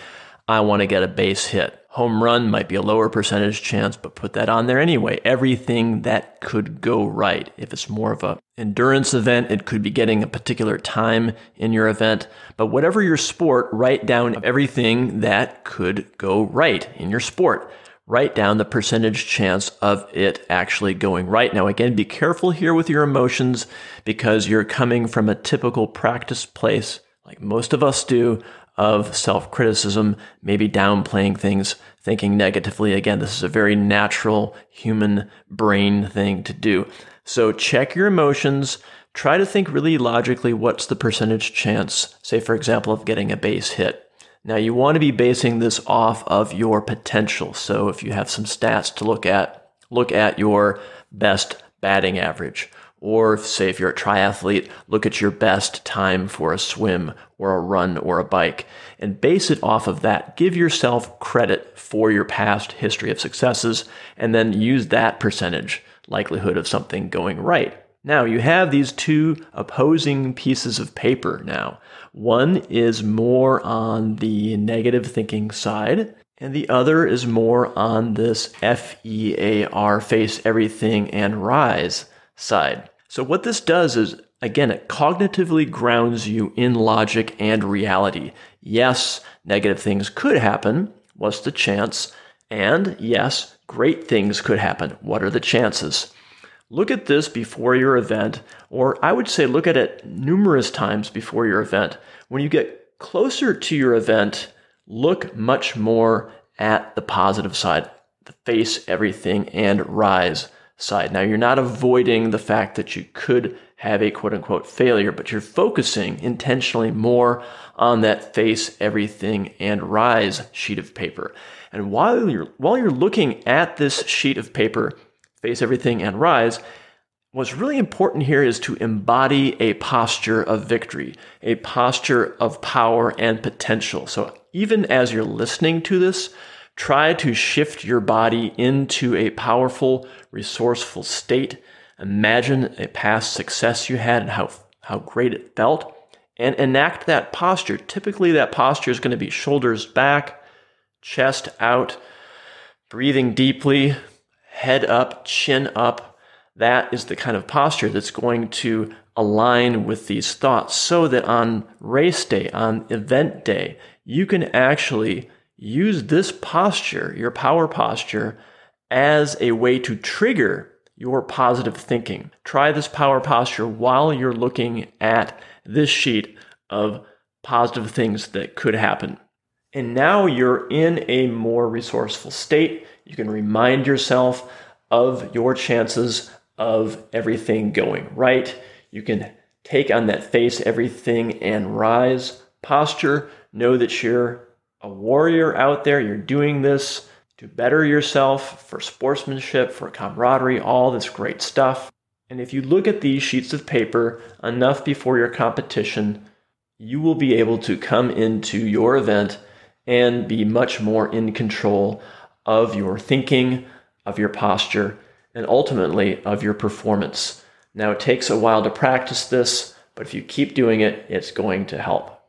I 0.47 0.61
want 0.61 0.81
to 0.81 0.87
get 0.87 1.03
a 1.03 1.09
base 1.09 1.47
hit. 1.47 1.80
Home 1.95 2.23
run 2.23 2.53
might 2.53 2.69
be 2.69 2.77
a 2.77 2.83
lower 2.83 3.09
percentage 3.09 3.63
chance, 3.63 3.97
but 3.97 4.15
put 4.15 4.35
that 4.35 4.49
on 4.49 4.69
there 4.69 4.79
anyway. 4.79 5.19
Everything 5.25 6.03
that 6.03 6.41
could 6.41 6.81
go 6.81 7.05
right. 7.05 7.53
If 7.57 7.73
it's 7.73 7.89
more 7.89 8.13
of 8.13 8.23
a 8.23 8.39
endurance 8.57 9.13
event, 9.13 9.51
it 9.51 9.65
could 9.65 9.83
be 9.83 9.91
getting 9.91 10.23
a 10.23 10.29
particular 10.29 10.79
time 10.79 11.33
in 11.57 11.73
your 11.73 11.89
event. 11.89 12.29
But 12.57 12.67
whatever 12.67 13.03
your 13.03 13.17
sport, 13.17 13.69
write 13.73 14.07
down 14.07 14.45
everything 14.45 15.19
that 15.21 15.65
could 15.65 16.17
go 16.17 16.43
right 16.43 16.89
in 16.95 17.11
your 17.11 17.19
sport. 17.19 17.73
Write 18.07 18.37
down 18.37 18.59
the 18.59 18.65
percentage 18.65 19.27
chance 19.27 19.71
of 19.83 20.09
it 20.13 20.47
actually 20.49 20.95
going 20.95 21.27
right. 21.27 21.53
Now, 21.53 21.67
again, 21.67 21.97
be 21.97 22.05
careful 22.05 22.53
here 22.53 22.73
with 22.73 22.89
your 22.89 23.03
emotions 23.03 23.67
because 24.05 24.49
you're 24.49 24.63
coming 24.63 25.09
from 25.09 25.29
a 25.29 25.35
typical 25.35 25.89
practice 25.89 26.47
place, 26.47 27.01
like 27.25 27.41
most 27.41 27.73
of 27.73 27.83
us 27.83 28.05
do, 28.05 28.41
of 28.77 29.17
self 29.17 29.50
criticism, 29.50 30.17
maybe 30.43 30.69
downplaying 30.69 31.39
things, 31.39 31.77
thinking 32.00 32.37
negatively. 32.37 32.93
Again, 32.93 33.19
this 33.19 33.37
is 33.37 33.43
a 33.43 33.49
very 33.49 33.77
natural 33.77 34.57
human 34.71 35.31
brain 35.50 36.07
thing 36.07 36.43
to 36.45 36.53
do. 36.53 36.87
So 37.25 37.53
check 37.53 37.95
your 37.95 38.07
emotions. 38.07 38.79
Try 39.12 39.39
to 39.39 39.47
think 39.47 39.71
really 39.71 39.99
logically 39.99 40.53
what's 40.53 40.87
the 40.87 40.97
percentage 40.97 41.53
chance, 41.53 42.15
say, 42.23 42.41
for 42.41 42.55
example, 42.55 42.93
of 42.93 43.05
getting 43.05 43.31
a 43.31 43.37
base 43.37 43.73
hit. 43.73 44.11
Now, 44.45 44.57
you 44.57 44.73
want 44.73 44.97
to 44.97 45.00
be 45.00 45.11
basing 45.11 45.59
this 45.59 45.81
off 45.87 46.27
of 46.27 46.53
your 46.53 46.81
potential. 46.81 47.53
So 47.53 47.89
if 47.89 48.03
you 48.03 48.12
have 48.12 48.31
some 48.31 48.45
stats 48.45 48.95
to 48.97 49.05
look 49.05 49.27
at, 49.27 49.71
look 49.91 50.12
at 50.12 50.39
your 50.39 50.81
best 51.12 51.62
batting 51.81 52.19
average 52.19 52.71
or 53.00 53.37
say 53.38 53.69
if 53.69 53.80
you're 53.80 53.90
a 53.90 53.95
triathlete, 53.95 54.69
look 54.87 55.07
at 55.07 55.21
your 55.21 55.30
best 55.30 55.85
time 55.85 56.28
for 56.28 56.52
a 56.52 56.59
swim 56.59 57.12
or 57.38 57.54
a 57.54 57.61
run 57.61 57.97
or 57.99 58.19
a 58.19 58.25
bike 58.25 58.66
and 58.99 59.21
base 59.21 59.50
it 59.50 59.62
off 59.62 59.87
of 59.87 60.02
that. 60.02 60.37
Give 60.37 60.54
yourself 60.54 61.19
credit 61.19 61.78
for 61.78 62.11
your 62.11 62.25
past 62.25 62.73
history 62.73 63.11
of 63.11 63.21
successes 63.21 63.87
and 64.16 64.35
then 64.35 64.52
use 64.52 64.88
that 64.88 65.19
percentage 65.19 65.83
likelihood 66.09 66.57
of 66.57 66.69
something 66.69 67.09
going 67.09 67.40
right. 67.40 67.83
Now 68.02 68.25
you 68.25 68.40
have 68.40 68.71
these 68.71 68.92
two 68.92 69.37
opposing 69.52 70.35
pieces 70.35 70.78
of 70.78 70.95
paper 70.95 71.42
now. 71.45 71.80
One 72.12 72.59
is 72.69 73.02
more 73.02 73.62
on 73.62 74.16
the 74.16 74.57
negative 74.57 75.07
thinking 75.07 75.50
side, 75.50 76.14
and 76.38 76.54
the 76.54 76.69
other 76.71 77.07
is 77.07 77.26
more 77.26 77.78
on 77.78 78.14
this 78.14 78.54
F 78.62 78.97
E 79.04 79.35
A 79.37 79.66
R 79.66 80.00
face 80.00 80.40
everything 80.47 81.11
and 81.11 81.45
rise 81.45 82.07
side. 82.41 82.89
So, 83.09 83.23
what 83.23 83.43
this 83.43 83.61
does 83.61 83.97
is, 83.97 84.21
again, 84.41 84.71
it 84.71 84.89
cognitively 84.89 85.69
grounds 85.71 86.29
you 86.29 86.53
in 86.57 86.75
logic 86.75 87.35
and 87.39 87.65
reality. 87.65 88.33
Yes, 88.61 89.21
negative 89.45 89.81
things 89.81 90.09
could 90.09 90.39
happen. 90.39 90.93
What's 91.17 91.41
the 91.41 91.53
chance? 91.53 92.13
And 92.51 92.97
yes, 92.99 93.57
great 93.67 94.09
things 94.09 94.41
could 94.41 94.59
happen. 94.59 94.97
What 95.01 95.23
are 95.23 95.31
the 95.31 95.41
chances? 95.41 96.13
Look 96.71 96.91
at 96.91 97.07
this 97.07 97.29
before 97.29 97.75
your 97.75 97.97
event, 97.97 98.43
or 98.71 99.05
I 99.05 99.13
would 99.13 99.29
say 99.29 99.47
look 99.47 99.67
at 99.67 99.77
it 99.77 100.05
numerous 100.07 100.71
times 100.71 101.11
before 101.11 101.47
your 101.47 101.61
event. 101.61 101.99
When 102.29 102.43
you 102.43 102.49
get 102.49 102.99
closer 102.99 103.53
to 103.55 103.77
your 103.77 103.95
event, 103.95 104.53
look 104.87 105.35
much 105.37 105.75
more 105.75 106.33
at 106.59 106.95
the 106.95 107.03
positive 107.03 107.57
side, 107.57 107.91
face 108.45 108.89
everything 108.89 109.49
and 109.49 109.85
rise 109.89 110.49
side. 110.83 111.13
Now, 111.13 111.21
you're 111.21 111.39
not 111.39 111.59
avoiding 111.59 112.31
the 112.31 112.39
fact 112.39 112.77
that 112.77 112.97
you 112.97 113.07
could 113.13 113.59
have 113.77 114.03
a 114.03 114.11
quote 114.11 114.35
unquote 114.35 114.67
failure, 114.67 115.13
but 115.13 115.33
you're 115.33 115.41
focusing 115.41 116.19
intentionally 116.21 116.91
more 116.91 117.43
on 117.77 118.03
that 118.03 118.35
face 118.35 118.77
everything 118.81 119.55
and 119.59 119.83
rise 119.83 120.47
sheet 120.53 120.79
of 120.79 120.95
paper. 120.95 121.35
And 121.73 121.91
while 121.91 122.29
you're 122.29 122.49
while 122.59 122.77
you're 122.77 122.91
looking 122.91 123.47
at 123.47 123.77
this 123.77 124.07
sheet 124.07 124.37
of 124.37 124.53
paper, 124.53 124.93
face 125.41 125.63
everything 125.63 126.03
and 126.03 126.21
rise, 126.21 126.61
what's 127.33 127.55
really 127.55 127.79
important 127.79 128.25
here 128.25 128.43
is 128.43 128.61
to 128.61 128.75
embody 128.77 129.59
a 129.61 129.75
posture 129.75 130.43
of 130.43 130.67
victory, 130.67 131.15
a 131.43 131.55
posture 131.57 132.37
of 132.41 132.61
power 132.61 133.15
and 133.19 133.43
potential. 133.43 134.07
So 134.07 134.37
even 134.53 134.85
as 134.87 135.13
you're 135.13 135.25
listening 135.25 135.81
to 135.83 135.99
this, 135.99 136.35
Try 136.77 137.15
to 137.15 137.35
shift 137.35 137.85
your 137.85 138.00
body 138.00 138.55
into 138.57 139.15
a 139.15 139.31
powerful, 139.31 140.09
resourceful 140.31 141.03
state. 141.03 141.62
Imagine 141.99 142.75
a 142.79 142.89
past 142.89 143.33
success 143.35 143.91
you 143.91 143.99
had 143.99 144.23
and 144.23 144.31
how, 144.31 144.50
how 144.81 144.99
great 145.00 145.35
it 145.35 145.55
felt, 145.55 145.95
and 146.39 146.55
enact 146.57 147.07
that 147.07 147.33
posture. 147.33 147.77
Typically, 147.77 148.33
that 148.33 148.53
posture 148.53 148.91
is 148.91 149.00
going 149.00 149.11
to 149.11 149.17
be 149.17 149.31
shoulders 149.31 149.85
back, 149.85 150.43
chest 151.03 151.49
out, 151.61 151.99
breathing 152.89 153.35
deeply, 153.35 153.97
head 154.50 154.85
up, 154.85 155.25
chin 155.25 155.71
up. 155.77 156.19
That 156.57 156.93
is 156.93 157.07
the 157.07 157.17
kind 157.17 157.37
of 157.37 157.47
posture 157.47 157.89
that's 157.89 158.11
going 158.11 158.49
to 158.49 158.95
align 159.17 159.85
with 159.85 160.07
these 160.07 160.35
thoughts 160.35 160.75
so 160.75 161.07
that 161.09 161.25
on 161.25 161.65
race 161.79 162.25
day, 162.25 162.49
on 162.50 162.87
event 162.89 163.45
day, 163.45 163.79
you 164.05 164.25
can 164.25 164.45
actually 164.45 165.29
use 165.61 166.05
this 166.05 166.33
posture, 166.33 167.14
your 167.17 167.31
power 167.31 167.69
posture, 167.69 168.38
as 168.90 169.37
a 169.40 169.52
way 169.52 169.79
to 169.79 169.95
trigger 169.95 170.73
your 170.97 171.23
positive 171.23 171.76
thinking. 171.76 172.31
Try 172.45 172.73
this 172.73 172.88
power 172.88 173.21
posture 173.21 173.67
while 173.67 174.12
you're 174.12 174.33
looking 174.33 174.90
at 175.00 175.38
this 175.64 175.90
sheet 175.90 176.37
of 176.71 177.07
positive 177.43 177.90
things 177.90 178.29
that 178.29 178.55
could 178.55 178.75
happen. 178.75 179.19
And 179.73 179.95
now 179.95 180.26
you're 180.26 180.67
in 180.69 181.05
a 181.09 181.29
more 181.29 181.69
resourceful 181.69 182.31
state. 182.31 182.87
You 183.05 183.14
can 183.14 183.31
remind 183.31 183.87
yourself 183.87 184.50
of 184.90 185.35
your 185.35 185.55
chances 185.55 186.31
of 186.59 187.02
everything 187.12 187.73
going 187.73 188.09
right. 188.14 188.55
You 188.90 189.02
can 189.02 189.31
take 189.62 189.90
on 189.90 190.07
that 190.07 190.25
face 190.25 190.61
everything 190.61 191.43
and 191.43 191.76
rise 191.79 192.43
posture. 192.62 193.31
Know 193.52 193.76
that 193.76 194.02
you're 194.02 194.50
a 194.81 194.89
warrior 194.89 195.57
out 195.57 195.85
there. 195.85 196.01
You're 196.01 196.17
doing 196.17 196.63
this 196.63 197.09
to 197.39 197.49
better 197.49 197.85
yourself 197.85 198.69
for 198.69 198.81
sportsmanship, 198.81 199.73
for 199.73 199.91
camaraderie, 199.91 200.61
all 200.61 200.91
this 200.91 201.09
great 201.09 201.41
stuff. 201.43 201.91
And 202.29 202.41
if 202.41 202.53
you 202.53 202.63
look 202.63 202.87
at 202.87 203.01
these 203.01 203.23
sheets 203.23 203.53
of 203.53 203.67
paper 203.67 204.23
enough 204.43 204.85
before 204.85 205.19
your 205.19 205.29
competition, 205.29 206.27
you 206.79 207.01
will 207.01 207.15
be 207.15 207.35
able 207.35 207.59
to 207.59 207.77
come 207.77 208.11
into 208.11 208.67
your 208.67 208.97
event 208.97 209.39
and 209.87 210.29
be 210.29 210.45
much 210.45 210.81
more 210.81 211.13
in 211.13 211.33
control 211.33 212.03
of 212.47 212.75
your 212.75 212.99
thinking, 212.99 213.67
of 214.07 214.19
your 214.19 214.29
posture, 214.29 214.99
and 215.35 215.47
ultimately 215.47 216.23
of 216.25 216.43
your 216.43 216.55
performance. 216.55 217.45
Now, 217.75 217.91
it 217.93 218.01
takes 218.01 218.31
a 218.31 218.39
while 218.39 218.63
to 218.63 218.71
practice 218.71 219.27
this, 219.27 219.75
but 219.95 220.07
if 220.07 220.15
you 220.15 220.23
keep 220.23 220.55
doing 220.55 220.81
it, 220.81 221.07
it's 221.09 221.31
going 221.31 221.67
to 221.67 221.81
help. 221.81 222.20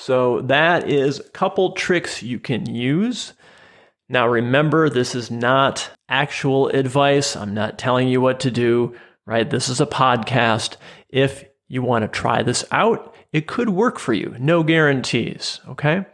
So, 0.00 0.40
that 0.42 0.88
is 0.88 1.20
a 1.20 1.28
couple 1.30 1.72
tricks 1.72 2.22
you 2.22 2.38
can 2.38 2.64
use. 2.74 3.34
Now, 4.08 4.26
remember, 4.26 4.88
this 4.88 5.14
is 5.14 5.30
not 5.30 5.90
actual 6.08 6.68
advice. 6.68 7.36
I'm 7.36 7.52
not 7.52 7.78
telling 7.78 8.08
you 8.08 8.18
what 8.22 8.40
to 8.40 8.50
do, 8.50 8.94
right? 9.26 9.48
This 9.48 9.68
is 9.68 9.78
a 9.78 9.86
podcast. 9.86 10.76
If 11.10 11.44
you 11.68 11.82
want 11.82 12.02
to 12.02 12.08
try 12.08 12.42
this 12.42 12.64
out, 12.70 13.14
it 13.34 13.46
could 13.46 13.68
work 13.68 13.98
for 13.98 14.14
you. 14.14 14.34
No 14.38 14.62
guarantees, 14.62 15.60
okay? 15.68 16.06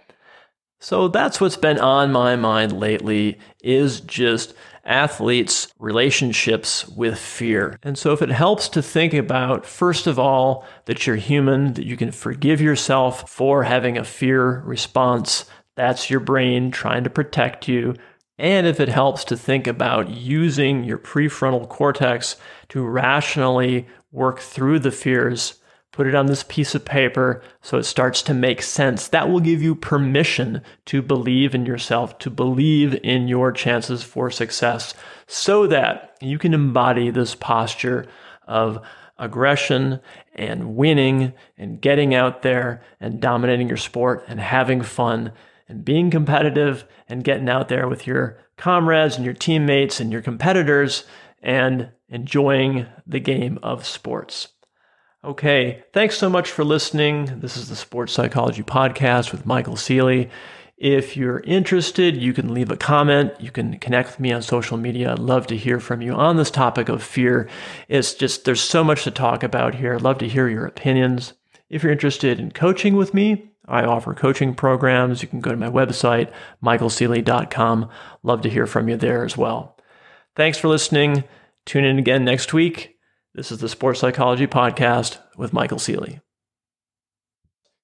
So 0.79 1.09
that's 1.09 1.41
what's 1.41 1.57
been 1.57 1.79
on 1.79 2.13
my 2.13 2.37
mind 2.37 2.73
lately 2.73 3.39
is 3.63 4.01
just 4.01 4.55
athletes' 4.85 5.73
relationships 5.79 6.87
with 6.89 7.19
fear. 7.19 7.79
And 7.83 7.99
so 7.99 8.13
if 8.13 8.23
it 8.23 8.29
helps 8.29 8.69
to 8.71 8.83
think 8.83 9.13
about, 9.15 9.67
first 9.67 10.07
of 10.07 10.19
all, 10.19 10.65
that 10.85 11.07
you're 11.07 11.17
human, 11.17 11.73
that 11.75 11.87
you 11.87 11.97
can 11.97 12.13
forgive 12.13 12.61
yourself 12.61 13.29
for 13.29 13.65
having 13.65 13.99
a 13.99 14.05
fear 14.05 14.61
response, 14.61 15.47
that's 15.75 16.09
your 16.09 16.21
brain 16.21 16.71
trying 16.71 17.05
to 17.05 17.11
protect 17.11 17.69
you. 17.69 17.95
And 18.39 18.67
if 18.67 18.81
it 18.81 18.89
helps 18.89 19.25
to 19.25 19.37
think 19.37 19.67
about 19.67 20.11
using 20.11 20.85
your 20.85 20.99
prefrontal 20.99 21.69
cortex 21.69 22.37
to 22.69 22.85
rationally 22.85 23.89
work 24.13 24.41
through 24.41 24.81
the 24.81 24.93
fears, 24.93 25.59
put 25.97 26.07
it 26.07 26.15
on 26.15 26.27
this 26.27 26.45
piece 26.47 26.75
of 26.75 26.85
paper 26.85 27.43
so 27.63 27.79
it 27.79 27.85
starts 27.85 28.21
to 28.21 28.35
make 28.35 28.61
sense. 28.61 29.09
That 29.09 29.31
will 29.31 29.41
give 29.41 29.63
you 29.63 29.75
permission 29.75 30.61
to 30.85 31.01
believe 31.01 31.55
in 31.55 31.65
yourself, 31.65 32.19
to 32.19 32.29
believe 32.29 33.01
in 33.03 33.29
your 33.29 33.51
chances 33.51 34.03
for 34.03 34.31
success, 34.31 34.93
so 35.27 35.67
that 35.69 36.15
you 36.21 36.39
can 36.39 36.53
embody 36.53 37.09
this 37.09 37.35
posture 37.35 38.07
of 38.47 38.79
aggression 39.17 39.99
and 40.35 40.77
winning 40.77 41.33
and 41.57 41.81
getting 41.81 42.15
out 42.15 42.43
there 42.43 42.83
and 43.01 43.19
dominating 43.19 43.67
your 43.67 43.79
sport 43.79 44.23
and 44.29 44.39
having 44.39 44.83
fun 44.83 45.33
and 45.67 45.83
being 45.83 46.11
competitive 46.11 46.85
and 47.09 47.25
getting 47.25 47.49
out 47.49 47.69
there 47.69 47.89
with 47.89 48.07
your 48.07 48.39
comrades 48.59 49.17
and 49.17 49.25
your 49.25 49.33
teammates 49.33 49.99
and 49.99 50.13
your 50.13 50.21
competitors 50.21 51.05
and 51.43 51.89
enjoying 52.11 52.87
the 53.07 53.19
game 53.19 53.59
of 53.63 53.87
sports. 53.87 54.49
Okay, 55.27 55.83
thanks 55.93 56.17
so 56.17 56.31
much 56.31 56.53
for 56.53 56.63
listening. 56.63 57.41
This 57.41 57.57
is 57.57 57.69
the 57.69 57.75
Sports 57.75 58.13
Psychology 58.13 58.63
Podcast 58.63 59.33
with 59.33 59.45
Michael 59.45 59.75
Ceely. 59.75 60.31
If 60.77 61.17
you're 61.17 61.41
interested, 61.41 62.17
you 62.17 62.33
can 62.33 62.55
leave 62.55 62.71
a 62.71 62.77
comment. 62.77 63.33
You 63.41 63.51
can 63.51 63.77
connect 63.81 64.11
with 64.11 64.21
me 64.21 64.31
on 64.31 64.43
social 64.43 64.77
media. 64.77 65.11
I'd 65.11 65.19
love 65.19 65.49
to 65.49 65.57
hear 65.57 65.81
from 65.81 66.01
you 66.01 66.13
on 66.13 66.37
this 66.37 66.53
topic 66.53 66.89
of 66.89 67.03
fear. 67.03 67.49
It's 67.89 68.15
just, 68.15 68.45
there's 68.45 68.61
so 68.61 68.85
much 68.85 69.03
to 69.03 69.11
talk 69.11 69.43
about 69.43 69.75
here. 69.75 69.97
I'd 69.97 70.03
love 70.03 70.19
to 70.19 70.29
hear 70.29 70.49
your 70.49 70.65
opinions. 70.65 71.33
If 71.69 71.83
you're 71.83 71.91
interested 71.91 72.39
in 72.39 72.53
coaching 72.53 72.95
with 72.95 73.13
me, 73.13 73.51
I 73.67 73.83
offer 73.83 74.15
coaching 74.15 74.55
programs. 74.55 75.23
You 75.23 75.29
can 75.29 75.41
go 75.41 75.51
to 75.51 75.57
my 75.57 75.69
website, 75.69 76.33
michaelceely.com. 76.63 77.91
Love 78.23 78.43
to 78.43 78.49
hear 78.49 78.69
from 78.69 78.89
you 78.89 78.97
there 78.97 79.25
as 79.25 79.37
well. 79.37 79.77
Thanks 80.37 80.57
for 80.57 80.69
listening. 80.69 81.25
Tune 81.65 81.85
in 81.85 81.99
again 81.99 82.25
next 82.25 82.53
week. 82.53 82.96
This 83.37 83.53
is 83.53 83.59
the 83.59 83.69
Sports 83.69 84.01
Psychology 84.01 84.47
Podcast 84.47 85.19
with 85.37 85.53
Michael 85.53 85.77
Ceely. 85.77 86.23